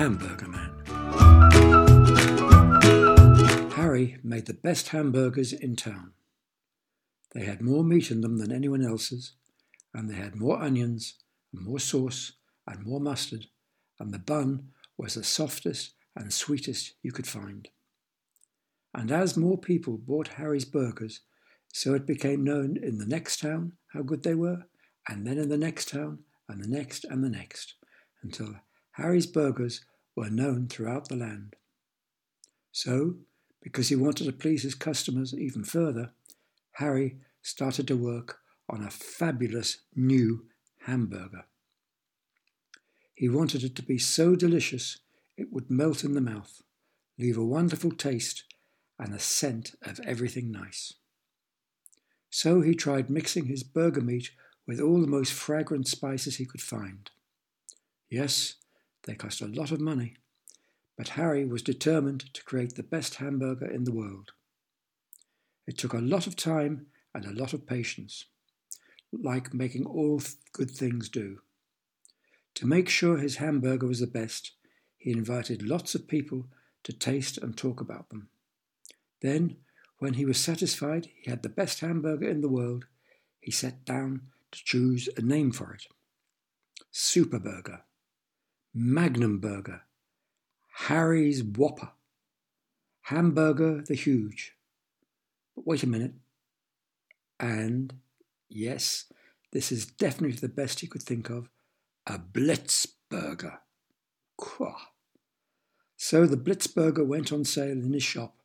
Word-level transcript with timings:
Hamburger 0.00 0.48
Man. 0.48 0.70
Harry 3.72 4.16
made 4.24 4.46
the 4.46 4.54
best 4.54 4.88
hamburgers 4.88 5.52
in 5.52 5.76
town. 5.76 6.12
They 7.34 7.44
had 7.44 7.60
more 7.60 7.84
meat 7.84 8.10
in 8.10 8.22
them 8.22 8.38
than 8.38 8.50
anyone 8.50 8.82
else's, 8.82 9.34
and 9.92 10.08
they 10.08 10.14
had 10.14 10.36
more 10.36 10.58
onions, 10.58 11.16
and 11.52 11.66
more 11.66 11.78
sauce, 11.78 12.32
and 12.66 12.82
more 12.86 12.98
mustard, 12.98 13.48
and 13.98 14.10
the 14.10 14.18
bun 14.18 14.70
was 14.96 15.16
the 15.16 15.22
softest 15.22 15.92
and 16.16 16.32
sweetest 16.32 16.94
you 17.02 17.12
could 17.12 17.26
find. 17.26 17.68
And 18.94 19.12
as 19.12 19.36
more 19.36 19.58
people 19.58 19.98
bought 19.98 20.28
Harry's 20.28 20.64
burgers, 20.64 21.20
so 21.74 21.92
it 21.92 22.06
became 22.06 22.42
known 22.42 22.78
in 22.82 22.96
the 22.96 23.04
next 23.04 23.40
town 23.40 23.74
how 23.88 24.00
good 24.00 24.22
they 24.22 24.34
were, 24.34 24.64
and 25.06 25.26
then 25.26 25.36
in 25.36 25.50
the 25.50 25.58
next 25.58 25.90
town, 25.90 26.20
and 26.48 26.64
the 26.64 26.68
next, 26.68 27.04
and 27.04 27.22
the 27.22 27.28
next, 27.28 27.74
until 28.22 28.54
Harry's 28.92 29.26
burgers 29.26 29.82
were 30.20 30.28
known 30.28 30.68
throughout 30.68 31.08
the 31.08 31.16
land. 31.16 31.56
So, 32.72 33.14
because 33.62 33.88
he 33.88 33.96
wanted 33.96 34.26
to 34.26 34.32
please 34.32 34.64
his 34.64 34.74
customers 34.74 35.32
even 35.32 35.64
further, 35.64 36.10
Harry 36.72 37.16
started 37.40 37.88
to 37.88 37.96
work 37.96 38.40
on 38.68 38.82
a 38.82 38.90
fabulous 38.90 39.78
new 39.96 40.44
hamburger. 40.80 41.46
He 43.14 43.30
wanted 43.30 43.64
it 43.64 43.74
to 43.76 43.82
be 43.82 43.96
so 43.96 44.36
delicious 44.36 44.98
it 45.38 45.50
would 45.54 45.70
melt 45.70 46.04
in 46.04 46.12
the 46.12 46.20
mouth, 46.20 46.60
leave 47.18 47.38
a 47.38 47.44
wonderful 47.44 47.90
taste 47.90 48.44
and 48.98 49.14
a 49.14 49.18
scent 49.18 49.74
of 49.80 50.00
everything 50.00 50.50
nice. 50.50 50.92
So 52.28 52.60
he 52.60 52.74
tried 52.74 53.08
mixing 53.08 53.46
his 53.46 53.62
burger 53.62 54.02
meat 54.02 54.32
with 54.66 54.80
all 54.82 55.00
the 55.00 55.06
most 55.06 55.32
fragrant 55.32 55.88
spices 55.88 56.36
he 56.36 56.44
could 56.44 56.60
find. 56.60 57.10
Yes, 58.10 58.56
they 59.04 59.14
cost 59.14 59.40
a 59.40 59.46
lot 59.46 59.70
of 59.72 59.80
money, 59.80 60.16
but 60.96 61.10
Harry 61.10 61.44
was 61.44 61.62
determined 61.62 62.32
to 62.34 62.44
create 62.44 62.74
the 62.74 62.82
best 62.82 63.16
hamburger 63.16 63.66
in 63.66 63.84
the 63.84 63.92
world. 63.92 64.32
It 65.66 65.78
took 65.78 65.92
a 65.92 65.98
lot 65.98 66.26
of 66.26 66.36
time 66.36 66.86
and 67.14 67.24
a 67.24 67.32
lot 67.32 67.52
of 67.52 67.66
patience, 67.66 68.26
like 69.12 69.54
making 69.54 69.86
all 69.86 70.20
good 70.52 70.70
things 70.70 71.08
do. 71.08 71.38
To 72.54 72.66
make 72.66 72.88
sure 72.88 73.16
his 73.16 73.36
hamburger 73.36 73.86
was 73.86 74.00
the 74.00 74.06
best, 74.06 74.52
he 74.98 75.12
invited 75.12 75.62
lots 75.62 75.94
of 75.94 76.08
people 76.08 76.46
to 76.84 76.92
taste 76.92 77.38
and 77.38 77.56
talk 77.56 77.80
about 77.80 78.10
them. 78.10 78.28
Then, 79.22 79.56
when 79.98 80.14
he 80.14 80.24
was 80.24 80.38
satisfied 80.38 81.08
he 81.14 81.30
had 81.30 81.42
the 81.42 81.48
best 81.48 81.80
hamburger 81.80 82.28
in 82.28 82.40
the 82.40 82.48
world, 82.48 82.86
he 83.38 83.50
sat 83.50 83.84
down 83.84 84.22
to 84.52 84.64
choose 84.64 85.08
a 85.16 85.22
name 85.22 85.52
for 85.52 85.72
it. 85.72 85.84
Superburger, 86.92 87.80
Magnum 88.74 89.38
Burger, 89.38 89.82
Harry's 90.86 91.42
Whopper, 91.42 91.90
Hamburger 93.02 93.82
the 93.86 93.94
Huge. 93.94 94.54
But 95.54 95.66
wait 95.66 95.82
a 95.82 95.88
minute. 95.88 96.14
And, 97.38 97.94
yes, 98.48 99.06
this 99.52 99.72
is 99.72 99.86
definitely 99.86 100.36
the 100.36 100.48
best 100.48 100.80
he 100.80 100.86
could 100.86 101.02
think 101.02 101.30
of, 101.30 101.48
a 102.06 102.18
Blitzburger. 102.18 103.58
Quah. 104.36 104.76
So 105.96 106.26
the 106.26 106.36
Blitzburger 106.36 107.06
went 107.06 107.32
on 107.32 107.44
sale 107.44 107.72
in 107.72 107.92
his 107.92 108.02
shop 108.02 108.36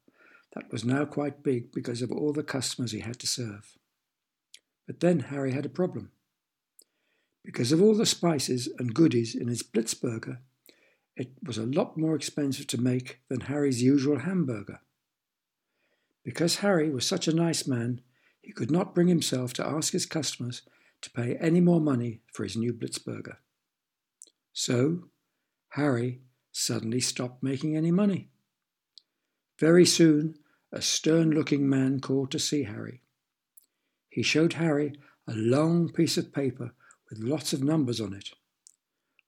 that 0.54 0.72
was 0.72 0.84
now 0.84 1.06
quite 1.06 1.44
big 1.44 1.72
because 1.72 2.02
of 2.02 2.12
all 2.12 2.34
the 2.34 2.44
customers 2.44 2.92
he 2.92 3.00
had 3.00 3.20
to 3.20 3.28
serve. 3.28 3.78
But 4.88 5.00
then 5.00 5.20
Harry 5.20 5.54
had 5.54 5.66
a 5.66 5.70
problem. 5.70 6.12
Because 7.46 7.72
of 7.72 7.80
all 7.80 7.94
the 7.94 8.08
spices 8.08 8.68
and 8.80 8.96
goodies 8.96 9.36
in 9.36 9.48
his 9.48 9.62
Blitzburger, 9.62 10.40
it 11.16 11.32
was 11.44 11.60
a 11.60 11.66
lot 11.66 11.96
more 11.96 12.16
expensive 12.16 12.66
to 12.68 12.82
make 12.82 13.20
than 13.30 13.42
Harry's 13.42 13.84
usual 13.84 14.20
hamburger. 14.20 14.82
Because 16.24 16.58
Harry 16.58 16.90
was 16.90 17.06
such 17.06 17.28
a 17.28 17.36
nice 17.36 17.68
man, 17.68 18.02
he 18.42 18.52
could 18.52 18.72
not 18.72 18.96
bring 18.96 19.08
himself 19.08 19.54
to 19.54 19.66
ask 19.66 19.94
his 19.94 20.08
customers 20.08 20.64
to 21.02 21.12
pay 21.12 21.36
any 21.36 21.62
more 21.62 21.80
money 21.80 22.22
for 22.34 22.44
his 22.44 22.58
new 22.58 22.74
Blitzburger. 22.74 23.38
So, 24.52 25.04
Harry 25.70 26.22
suddenly 26.52 27.00
stopped 27.00 27.44
making 27.44 27.78
any 27.78 27.92
money. 27.92 28.30
Very 29.60 29.86
soon, 29.86 30.40
a 30.72 30.82
stern 30.82 31.30
looking 31.30 31.70
man 31.70 32.00
called 32.00 32.32
to 32.32 32.40
see 32.40 32.64
Harry. 32.64 33.02
He 34.10 34.24
showed 34.24 34.54
Harry 34.54 34.94
a 35.28 35.36
long 35.36 35.90
piece 35.90 36.18
of 36.18 36.34
paper 36.34 36.74
with 37.10 37.20
lots 37.20 37.54
of 37.54 37.64
numbers 37.64 38.02
on 38.02 38.14
it. 38.14 38.30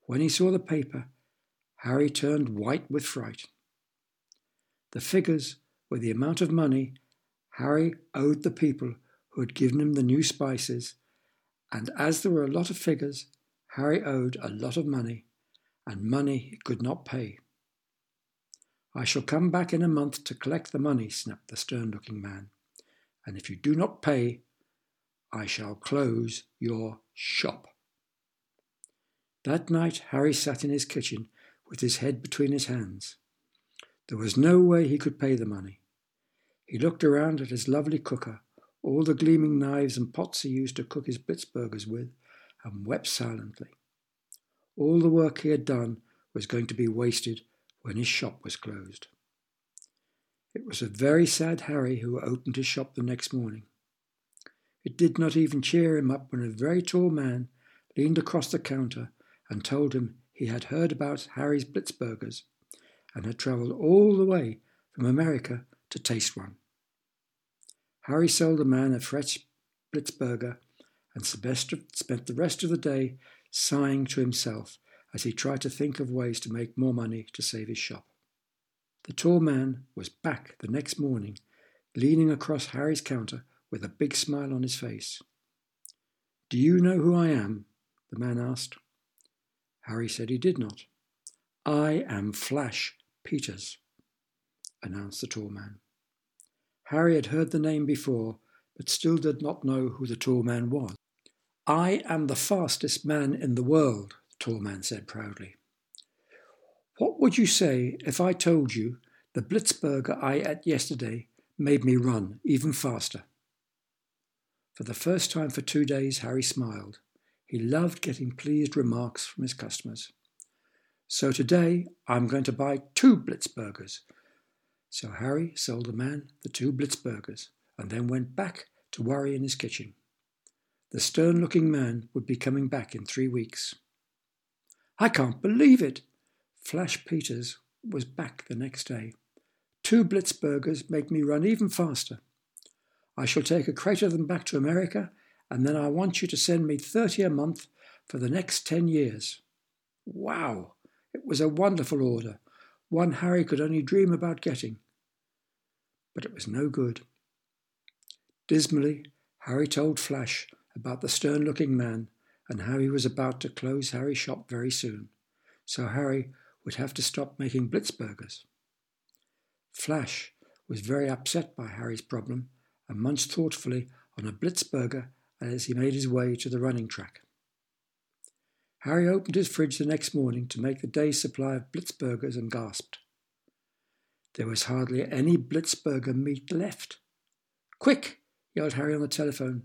When 0.06 0.20
he 0.20 0.28
saw 0.28 0.50
the 0.50 0.58
paper, 0.58 1.06
Harry 1.82 2.10
turned 2.10 2.50
white 2.50 2.90
with 2.90 3.04
fright. 3.04 3.42
The 4.92 5.00
figures 5.00 5.56
were 5.90 5.98
the 5.98 6.10
amount 6.10 6.40
of 6.40 6.50
money 6.50 6.94
Harry 7.58 7.92
owed 8.14 8.44
the 8.44 8.52
people 8.52 8.94
who 9.30 9.40
had 9.40 9.52
given 9.52 9.80
him 9.80 9.94
the 9.94 10.02
new 10.02 10.22
spices, 10.22 10.94
and 11.72 11.90
as 11.98 12.22
there 12.22 12.30
were 12.30 12.44
a 12.44 12.50
lot 12.50 12.70
of 12.70 12.78
figures, 12.78 13.26
Harry 13.72 14.00
owed 14.02 14.36
a 14.40 14.48
lot 14.48 14.76
of 14.76 14.86
money, 14.86 15.24
and 15.84 16.02
money 16.02 16.38
he 16.38 16.56
could 16.64 16.80
not 16.80 17.04
pay. 17.04 17.36
I 18.94 19.02
shall 19.02 19.22
come 19.22 19.50
back 19.50 19.72
in 19.72 19.82
a 19.82 19.88
month 19.88 20.22
to 20.24 20.36
collect 20.36 20.70
the 20.70 20.78
money, 20.78 21.08
snapped 21.08 21.48
the 21.48 21.56
stern 21.56 21.90
looking 21.90 22.22
man, 22.22 22.50
and 23.26 23.36
if 23.36 23.50
you 23.50 23.56
do 23.56 23.74
not 23.74 24.02
pay, 24.02 24.42
I 25.32 25.46
shall 25.46 25.74
close 25.74 26.44
your 26.60 27.00
shop. 27.20 27.66
That 29.42 29.70
night 29.70 30.04
Harry 30.10 30.32
sat 30.32 30.62
in 30.62 30.70
his 30.70 30.84
kitchen 30.84 31.26
with 31.68 31.80
his 31.80 31.96
head 31.96 32.22
between 32.22 32.52
his 32.52 32.66
hands. 32.66 33.16
There 34.08 34.16
was 34.16 34.36
no 34.36 34.60
way 34.60 34.86
he 34.86 34.98
could 34.98 35.18
pay 35.18 35.34
the 35.34 35.44
money. 35.44 35.80
He 36.64 36.78
looked 36.78 37.02
around 37.02 37.40
at 37.40 37.50
his 37.50 37.66
lovely 37.66 37.98
cooker, 37.98 38.42
all 38.84 39.02
the 39.02 39.14
gleaming 39.14 39.58
knives 39.58 39.96
and 39.96 40.14
pots 40.14 40.42
he 40.42 40.48
used 40.48 40.76
to 40.76 40.84
cook 40.84 41.06
his 41.06 41.18
Blitzburgers 41.18 41.88
with, 41.88 42.12
and 42.64 42.86
wept 42.86 43.08
silently. 43.08 43.70
All 44.76 45.00
the 45.00 45.08
work 45.08 45.40
he 45.40 45.48
had 45.48 45.64
done 45.64 46.02
was 46.34 46.46
going 46.46 46.68
to 46.68 46.74
be 46.74 46.86
wasted 46.86 47.40
when 47.82 47.96
his 47.96 48.06
shop 48.06 48.44
was 48.44 48.54
closed. 48.54 49.08
It 50.54 50.64
was 50.64 50.82
a 50.82 50.86
very 50.86 51.26
sad 51.26 51.62
Harry 51.62 51.96
who 51.96 52.20
opened 52.20 52.54
his 52.54 52.66
shop 52.66 52.94
the 52.94 53.02
next 53.02 53.32
morning. 53.32 53.64
It 54.88 54.96
did 54.96 55.18
not 55.18 55.36
even 55.36 55.60
cheer 55.60 55.98
him 55.98 56.10
up 56.10 56.32
when 56.32 56.42
a 56.42 56.48
very 56.48 56.80
tall 56.80 57.10
man 57.10 57.50
leaned 57.94 58.16
across 58.16 58.50
the 58.50 58.58
counter 58.58 59.12
and 59.50 59.62
told 59.62 59.94
him 59.94 60.16
he 60.32 60.46
had 60.46 60.64
heard 60.72 60.92
about 60.92 61.28
Harry's 61.34 61.66
Blitzburgers 61.66 62.44
and 63.14 63.26
had 63.26 63.38
travelled 63.38 63.70
all 63.70 64.16
the 64.16 64.24
way 64.24 64.60
from 64.92 65.04
America 65.04 65.66
to 65.90 65.98
taste 65.98 66.38
one. 66.38 66.56
Harry 68.04 68.30
sold 68.30 68.60
the 68.60 68.64
man 68.64 68.94
a 68.94 69.00
fresh 69.00 69.40
Blitzburger 69.94 70.56
and 71.14 71.26
Sylvester 71.26 71.76
spent 71.92 72.26
the 72.26 72.32
rest 72.32 72.64
of 72.64 72.70
the 72.70 72.78
day 72.78 73.18
sighing 73.50 74.06
to 74.06 74.22
himself 74.22 74.78
as 75.12 75.24
he 75.24 75.32
tried 75.32 75.60
to 75.60 75.68
think 75.68 76.00
of 76.00 76.10
ways 76.10 76.40
to 76.40 76.50
make 76.50 76.78
more 76.78 76.94
money 76.94 77.26
to 77.34 77.42
save 77.42 77.68
his 77.68 77.76
shop. 77.76 78.06
The 79.04 79.12
tall 79.12 79.40
man 79.40 79.84
was 79.94 80.08
back 80.08 80.56
the 80.60 80.68
next 80.68 80.98
morning, 80.98 81.36
leaning 81.94 82.30
across 82.30 82.68
Harry's 82.68 83.02
counter 83.02 83.44
with 83.70 83.84
a 83.84 83.88
big 83.88 84.14
smile 84.14 84.52
on 84.52 84.62
his 84.62 84.74
face. 84.74 85.20
Do 86.48 86.58
you 86.58 86.78
know 86.78 86.98
who 86.98 87.14
I 87.14 87.28
am? 87.28 87.66
the 88.10 88.18
man 88.18 88.38
asked. 88.38 88.76
Harry 89.82 90.08
said 90.08 90.30
he 90.30 90.38
did 90.38 90.58
not. 90.58 90.84
I 91.66 92.04
am 92.08 92.32
Flash 92.32 92.96
Peters, 93.24 93.78
announced 94.82 95.20
the 95.20 95.26
tall 95.26 95.50
man. 95.50 95.80
Harry 96.84 97.16
had 97.16 97.26
heard 97.26 97.50
the 97.50 97.58
name 97.58 97.84
before, 97.84 98.38
but 98.76 98.88
still 98.88 99.18
did 99.18 99.42
not 99.42 99.64
know 99.64 99.88
who 99.88 100.06
the 100.06 100.16
tall 100.16 100.42
man 100.42 100.70
was. 100.70 100.94
I 101.66 102.00
am 102.06 102.26
the 102.26 102.36
fastest 102.36 103.04
man 103.04 103.34
in 103.34 103.54
the 103.54 103.62
world, 103.62 104.14
the 104.30 104.36
tall 104.38 104.60
man 104.60 104.82
said 104.82 105.06
proudly. 105.06 105.56
What 106.98 107.20
would 107.20 107.36
you 107.36 107.46
say 107.46 107.98
if 108.00 108.20
I 108.20 108.32
told 108.32 108.74
you 108.74 108.98
the 109.34 109.42
Blitzburger 109.42 110.18
I 110.22 110.36
ate 110.36 110.66
yesterday 110.66 111.28
made 111.58 111.84
me 111.84 111.96
run 111.96 112.40
even 112.44 112.72
faster? 112.72 113.24
For 114.78 114.84
the 114.84 114.94
first 114.94 115.32
time 115.32 115.50
for 115.50 115.60
two 115.60 115.84
days, 115.84 116.18
Harry 116.18 116.44
smiled. 116.44 117.00
He 117.46 117.58
loved 117.58 118.00
getting 118.00 118.30
pleased 118.30 118.76
remarks 118.76 119.26
from 119.26 119.42
his 119.42 119.52
customers. 119.52 120.12
So 121.08 121.32
today 121.32 121.86
I'm 122.06 122.28
going 122.28 122.44
to 122.44 122.52
buy 122.52 122.82
two 122.94 123.16
Blitzburgers. 123.16 124.02
So 124.88 125.10
Harry 125.10 125.52
sold 125.56 125.86
the 125.86 125.92
man 125.92 126.30
the 126.44 126.48
two 126.48 126.72
Blitzburgers 126.72 127.48
and 127.76 127.90
then 127.90 128.06
went 128.06 128.36
back 128.36 128.66
to 128.92 129.02
worry 129.02 129.34
in 129.34 129.42
his 129.42 129.56
kitchen. 129.56 129.94
The 130.92 131.00
stern 131.00 131.40
looking 131.40 131.72
man 131.72 132.08
would 132.14 132.24
be 132.24 132.36
coming 132.36 132.68
back 132.68 132.94
in 132.94 133.04
three 133.04 133.26
weeks. 133.26 133.74
I 134.96 135.08
can't 135.08 135.42
believe 135.42 135.82
it! 135.82 136.02
Flash 136.62 137.04
Peters 137.04 137.58
was 137.82 138.04
back 138.04 138.44
the 138.46 138.54
next 138.54 138.86
day. 138.86 139.14
Two 139.82 140.04
Blitzburgers 140.04 140.88
make 140.88 141.10
me 141.10 141.24
run 141.24 141.44
even 141.44 141.68
faster. 141.68 142.20
I 143.18 143.24
shall 143.24 143.42
take 143.42 143.66
a 143.66 143.72
crate 143.72 144.02
of 144.02 144.12
them 144.12 144.26
back 144.28 144.44
to 144.44 144.56
America, 144.56 145.10
and 145.50 145.66
then 145.66 145.74
I 145.74 145.88
want 145.88 146.22
you 146.22 146.28
to 146.28 146.36
send 146.36 146.68
me 146.68 146.78
30 146.78 147.22
a 147.22 147.30
month 147.30 147.66
for 148.06 148.18
the 148.18 148.30
next 148.30 148.64
10 148.64 148.86
years. 148.86 149.42
Wow! 150.06 150.74
It 151.12 151.26
was 151.26 151.40
a 151.40 151.48
wonderful 151.48 152.00
order, 152.00 152.38
one 152.90 153.14
Harry 153.14 153.44
could 153.44 153.60
only 153.60 153.82
dream 153.82 154.12
about 154.12 154.40
getting. 154.40 154.76
But 156.14 156.26
it 156.26 156.32
was 156.32 156.46
no 156.46 156.68
good. 156.68 157.00
Dismally, 158.46 159.06
Harry 159.40 159.66
told 159.66 159.98
Flash 159.98 160.46
about 160.76 161.00
the 161.00 161.08
stern 161.08 161.42
looking 161.42 161.76
man 161.76 162.06
and 162.48 162.62
how 162.62 162.78
he 162.78 162.88
was 162.88 163.04
about 163.04 163.40
to 163.40 163.48
close 163.48 163.90
Harry's 163.90 164.18
shop 164.18 164.48
very 164.48 164.70
soon, 164.70 165.08
so 165.64 165.88
Harry 165.88 166.30
would 166.64 166.76
have 166.76 166.94
to 166.94 167.02
stop 167.02 167.36
making 167.36 167.68
Blitzburgers. 167.68 168.44
Flash 169.72 170.34
was 170.68 170.82
very 170.82 171.10
upset 171.10 171.56
by 171.56 171.66
Harry's 171.66 172.00
problem 172.00 172.50
and 172.88 172.98
munched 172.98 173.32
thoughtfully 173.32 173.88
on 174.18 174.26
a 174.26 174.32
Blitzburger 174.32 175.08
as 175.40 175.66
he 175.66 175.74
made 175.74 175.94
his 175.94 176.08
way 176.08 176.34
to 176.36 176.48
the 176.48 176.58
running 176.58 176.88
track. 176.88 177.20
Harry 178.80 179.08
opened 179.08 179.34
his 179.34 179.48
fridge 179.48 179.78
the 179.78 179.84
next 179.84 180.14
morning 180.14 180.46
to 180.48 180.60
make 180.60 180.80
the 180.80 180.86
day's 180.86 181.20
supply 181.20 181.56
of 181.56 181.72
Blitzburgers 181.72 182.36
and 182.36 182.50
gasped. 182.50 182.98
There 184.34 184.46
was 184.46 184.64
hardly 184.64 185.02
any 185.10 185.36
Blitzburger 185.36 186.14
meat 186.14 186.52
left. 186.52 186.98
Quick! 187.78 188.20
yelled 188.54 188.74
Harry 188.74 188.94
on 188.94 189.00
the 189.00 189.08
telephone. 189.08 189.64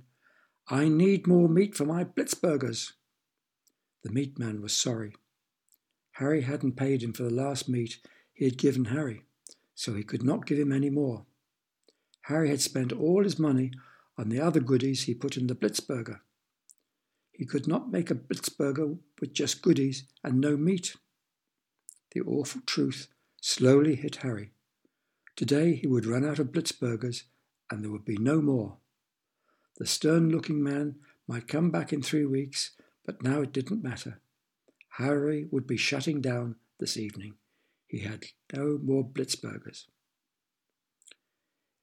I 0.68 0.88
need 0.88 1.28
more 1.28 1.48
meat 1.48 1.76
for 1.76 1.86
my 1.86 2.04
Blitzburgers. 2.04 2.94
The 4.04 4.12
meat 4.12 4.40
man 4.40 4.62
was 4.62 4.76
sorry. 4.76 5.16
Harry 6.14 6.42
hadn't 6.42 6.76
paid 6.76 7.04
him 7.04 7.14
for 7.14 7.24
the 7.24 7.34
last 7.34 7.68
meat 7.68 7.98
he 8.34 8.46
had 8.46 8.58
given 8.58 8.86
Harry, 8.86 9.24
so 9.76 9.94
he 9.94 10.04
could 10.04 10.24
not 10.24 10.46
give 10.46 10.60
him 10.60 10.72
any 10.72 10.90
more. 10.90 11.26
Harry 12.24 12.50
had 12.50 12.62
spent 12.62 12.94
all 12.94 13.24
his 13.24 13.38
money 13.38 13.72
on 14.18 14.30
the 14.30 14.40
other 14.40 14.60
goodies 14.60 15.04
he 15.04 15.14
put 15.14 15.38
in 15.38 15.48
the 15.48 15.56
Blitzburger. 15.56 16.20
He 17.32 17.46
could 17.46 17.68
not 17.68 17.92
make 17.92 18.12
a 18.12 18.16
Blitzburger 18.16 18.98
with 19.20 19.34
just 19.34 19.62
goodies 19.62 20.06
and 20.24 20.40
no 20.40 20.56
meat. 20.56 20.96
The 22.12 22.22
awful 22.22 22.62
truth 22.66 23.08
slowly 23.42 23.96
hit 23.96 24.18
Harry. 24.18 24.52
Today 25.36 25.74
he 25.76 25.88
would 25.88 26.06
run 26.06 26.26
out 26.26 26.40
of 26.40 26.52
Blitzburgers 26.52 27.24
and 27.70 27.84
there 27.84 27.92
would 27.92 28.06
be 28.06 28.18
no 28.18 28.42
more. 28.42 28.78
The 29.78 29.88
stern 29.88 30.30
looking 30.30 30.64
man 30.64 30.96
might 31.28 31.48
come 31.48 31.72
back 31.72 31.92
in 31.92 32.02
three 32.02 32.26
weeks, 32.26 32.72
but 33.06 33.24
now 33.24 33.42
it 33.42 33.52
didn't 33.52 33.84
matter. 33.84 34.22
Harry 34.98 35.48
would 35.50 35.66
be 35.66 35.78
shutting 35.78 36.22
down 36.22 36.56
this 36.80 36.96
evening. 36.96 37.34
He 37.88 38.00
had 38.00 38.26
no 38.54 38.80
more 38.82 39.04
Blitzburgers. 39.04 39.86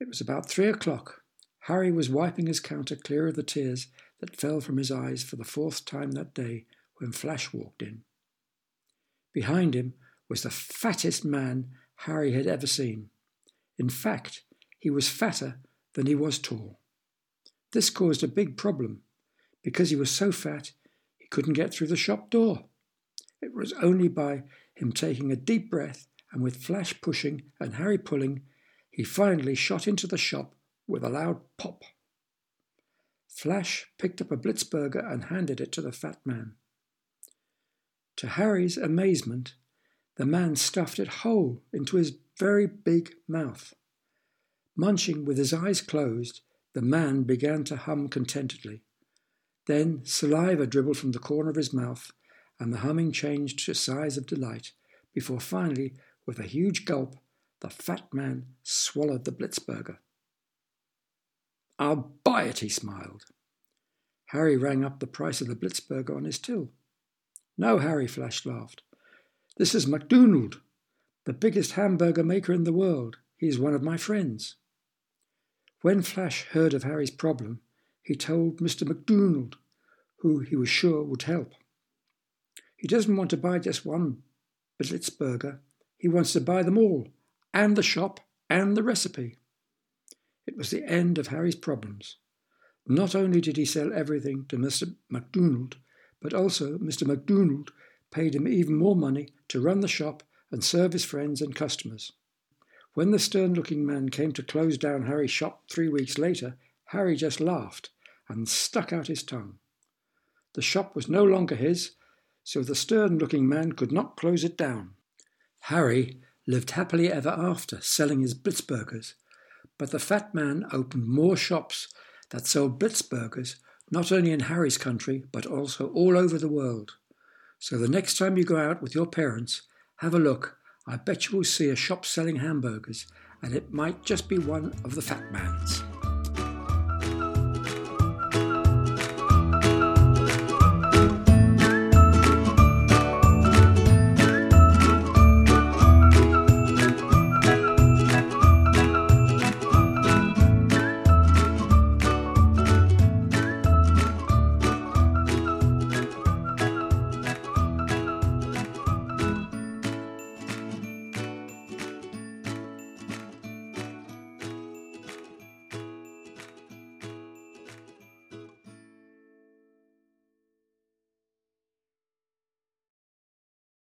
It 0.01 0.09
was 0.09 0.21
about 0.21 0.49
three 0.49 0.69
o'clock. 0.69 1.23
Harry 1.65 1.93
was 1.93 2.09
wiping 2.09 2.47
his 2.47 2.59
counter 2.59 2.97
clear 2.97 3.29
of 3.29 3.37
the 3.37 3.43
tears 3.43 3.89
that 4.21 4.37
fell 4.37 4.61
from 4.61 4.79
his 4.79 4.91
eyes 4.91 5.23
for 5.23 5.37
the 5.37 5.45
fourth 5.45 5.85
time 5.85 6.13
that 6.13 6.35
day 6.35 6.65
when 6.97 7.13
Flash 7.13 7.53
walked 7.53 7.83
in. 7.83 8.03
Behind 9.33 9.75
him 9.75 9.95
was 10.29 10.43
the 10.43 10.51
fattest 10.51 11.25
man 11.25 11.69
Harry 11.97 12.33
had 12.33 12.47
ever 12.47 12.67
seen. 12.67 13.11
In 13.79 13.89
fact, 13.91 14.43
he 14.79 14.91
was 14.91 15.09
fatter 15.09 15.61
than 15.95 16.07
he 16.07 16.15
was 16.15 16.39
tall. 16.39 16.81
This 17.73 17.91
caused 17.91 18.23
a 18.23 18.29
big 18.29 18.57
problem. 18.57 19.03
Because 19.63 19.91
he 19.91 19.97
was 19.97 20.11
so 20.11 20.33
fat, 20.33 20.73
he 21.19 21.27
couldn't 21.29 21.53
get 21.53 21.73
through 21.73 21.89
the 21.89 21.97
shop 21.97 22.31
door. 22.31 22.65
It 23.43 23.55
was 23.55 23.75
only 23.75 24.09
by 24.09 24.45
him 24.75 24.93
taking 24.93 25.31
a 25.31 25.37
deep 25.37 25.71
breath 25.71 26.07
and 26.33 26.43
with 26.43 26.63
Flash 26.63 27.01
pushing 27.01 27.43
and 27.61 27.75
Harry 27.75 27.99
pulling, 27.99 28.43
he 28.91 29.05
finally 29.05 29.55
shot 29.55 29.87
into 29.87 30.07
the 30.07 30.19
shop 30.19 30.55
with 30.87 31.05
a 31.05 31.09
loud 31.09 31.41
pop. 31.57 31.85
Flash 33.29 33.87
picked 33.99 34.21
up 34.21 34.31
a 34.31 34.37
Blitzburger 34.37 35.11
and 35.11 35.25
handed 35.25 35.61
it 35.61 35.73
to 35.73 35.81
the 35.81 35.93
fat 35.93 36.19
man. 36.25 36.55
To 38.17 38.29
Harry's 38.29 38.77
amazement, 38.77 39.55
the 40.17 40.27
man 40.27 40.57
stuffed 40.57 40.99
it 40.99 41.09
whole 41.09 41.63
into 41.73 41.97
his 41.97 42.19
very 42.39 42.67
big 42.67 43.15
mouth. 43.27 43.73
Munching 44.77 45.25
with 45.25 45.39
his 45.39 45.55
eyes 45.55 45.81
closed, 45.81 46.43
the 46.75 46.83
man 46.83 47.23
began 47.23 47.65
to 47.65 47.77
hum 47.77 48.09
contentedly. 48.09 48.83
Then 49.67 50.05
saliva 50.05 50.67
dribbled 50.67 50.99
from 50.99 51.13
the 51.13 51.19
corner 51.19 51.51
of 51.51 51.57
his 51.57 51.73
mouth, 51.73 52.11
and 52.59 52.73
the 52.73 52.79
humming 52.79 53.13
changed 53.13 53.65
to 53.65 53.75
sighs 53.75 54.19
of 54.19 54.27
delight, 54.27 54.73
before 55.15 55.41
finally, 55.41 55.95
with 56.27 56.39
a 56.39 56.45
huge 56.45 56.85
gulp, 56.85 57.17
the 57.61 57.71
fat 57.71 58.13
man 58.13 58.47
swallowed 58.63 59.25
the 59.25 59.33
Blitzburger. 59.33 59.99
I'll 61.79 62.13
buy 62.25 62.45
it, 62.45 62.59
he 62.59 62.69
smiled. 62.69 63.25
Harry 64.27 64.57
rang 64.57 64.85
up 64.85 65.01
the 65.01 65.07
price 65.07 65.41
of 65.41 65.49
the 65.49 65.57
Blitzburger 65.57 66.15
on 66.15 66.25
his 66.25 66.39
till. 66.39 66.71
No, 67.57 67.79
Harry, 67.79 68.07
Flash 68.07 68.47
laughed. 68.47 68.83
This 69.57 69.75
is 69.75 69.87
MacDonald, 69.87 70.61
the 71.25 71.33
biggest 71.33 71.73
hamburger 71.73 72.23
maker 72.23 72.53
in 72.53 72.65
the 72.65 72.73
world. 72.73 73.19
He 73.37 73.49
is 73.49 73.59
one 73.59 73.75
of 73.75 73.83
my 73.83 73.97
friends. 73.97 74.57
When 75.83 76.03
Flash 76.03 76.47
heard 76.53 76.75
of 76.75 76.83
Harry's 76.83 77.11
problem, 77.11 77.61
he 78.03 78.15
told 78.15 78.59
Mr. 78.59 78.87
MacDonald, 78.87 79.57
who 80.19 80.41
he 80.41 80.57
was 80.57 80.69
sure 80.69 81.03
would 81.03 81.23
help. 81.23 81.55
He 82.77 82.89
doesn't 82.89 83.17
want 83.17 83.31
to 83.31 83.37
buy 83.37 83.59
just 83.59 83.85
one 83.85 84.23
Blitzburger, 84.83 85.59
he 85.99 86.09
wants 86.09 86.33
to 86.33 86.41
buy 86.41 86.63
them 86.63 86.79
all, 86.79 87.09
and 87.53 87.77
the 87.77 87.83
shop 87.83 88.21
and 88.49 88.77
the 88.77 88.83
recipe. 88.83 89.39
It 90.47 90.57
was 90.57 90.71
the 90.71 90.85
end 90.85 91.19
of 91.19 91.29
Harry's 91.29 91.55
problems. 91.55 92.17
Not 92.87 93.15
only 93.15 93.41
did 93.41 93.57
he 93.57 93.65
sell 93.65 93.93
everything 93.93 94.47
to 94.49 94.57
Mr. 94.57 94.95
MacDonald, 95.09 95.77
but 96.21 96.35
also 96.35 96.79
Mr. 96.79 97.07
MacDonald 97.07 97.73
paid 98.11 98.35
him 98.35 98.49
even 98.49 98.75
more 98.75 98.97
money 98.97 99.29
to 99.49 99.61
run 99.61 99.81
the 99.81 99.89
shop 99.89 100.23
and 100.51 100.65
serve 100.65 100.93
his 100.93 101.05
friends 101.05 101.41
and 101.41 101.55
customers. 101.55 102.13
When 102.95 103.13
the 103.13 103.19
stern 103.19 103.55
looking 103.55 103.87
man 103.87 104.09
came 104.09 104.33
to 104.33 104.43
close 104.43 104.77
down 104.77 105.07
Harry's 105.07 105.31
shop 105.31 105.63
three 105.71 105.89
weeks 105.89 106.19
later, 106.19 106.57
Harry 106.87 107.15
just 107.15 107.41
laughed 107.41 107.91
and 108.29 108.49
stuck 108.49 108.93
out 108.93 109.07
his 109.07 109.23
tongue. 109.23 109.59
The 110.55 110.63
shop 110.63 110.97
was 110.97 111.09
no 111.09 111.23
longer 111.23 111.55
his, 111.55 111.93
so 112.43 112.63
the 112.63 112.75
stern 112.75 113.19
looking 113.19 113.49
man 113.49 113.73
could 113.73 113.93
not 113.93 114.17
close 114.17 114.43
it 114.43 114.57
down. 114.57 114.95
Harry 115.61 116.21
lived 116.51 116.73
happily 116.73 117.11
ever 117.11 117.31
after, 117.31 117.81
selling 117.81 118.21
his 118.21 118.35
Blitzburgers, 118.35 119.15
but 119.79 119.91
the 119.91 119.99
fat 119.99 120.35
man 120.35 120.67
opened 120.73 121.07
more 121.07 121.37
shops 121.37 121.89
that 122.31 122.47
sold 122.47 122.79
Blitzburgers 122.79 123.57
not 123.91 124.13
only 124.13 124.33
in 124.33 124.41
Harry's 124.41 124.79
country 124.79 125.25
but 125.33 125.47
also 125.47 125.89
all 125.89 126.17
over 126.17 126.39
the 126.39 126.49
world. 126.49 126.93
So 127.59 127.79
the 127.79 127.89
next 127.89 128.19
time 128.19 128.37
you 128.37 128.45
go 128.45 128.57
out 128.57 128.83
with 128.83 128.95
your 128.95 129.07
parents, 129.07 129.63
have 129.97 130.15
a 130.15 130.19
look. 130.19 130.57
I 130.87 130.97
bet 130.97 131.29
you 131.29 131.37
will 131.37 131.45
see 131.45 131.69
a 131.69 131.77
shop 131.77 132.05
selling 132.07 132.37
hamburgers, 132.37 133.07
and 133.43 133.55
it 133.55 133.73
might 133.73 134.03
just 134.03 134.29
be 134.29 134.39
one 134.39 134.75
of 134.85 134.95
the 134.95 135.03
fat 135.03 135.31
man's. 135.31 135.83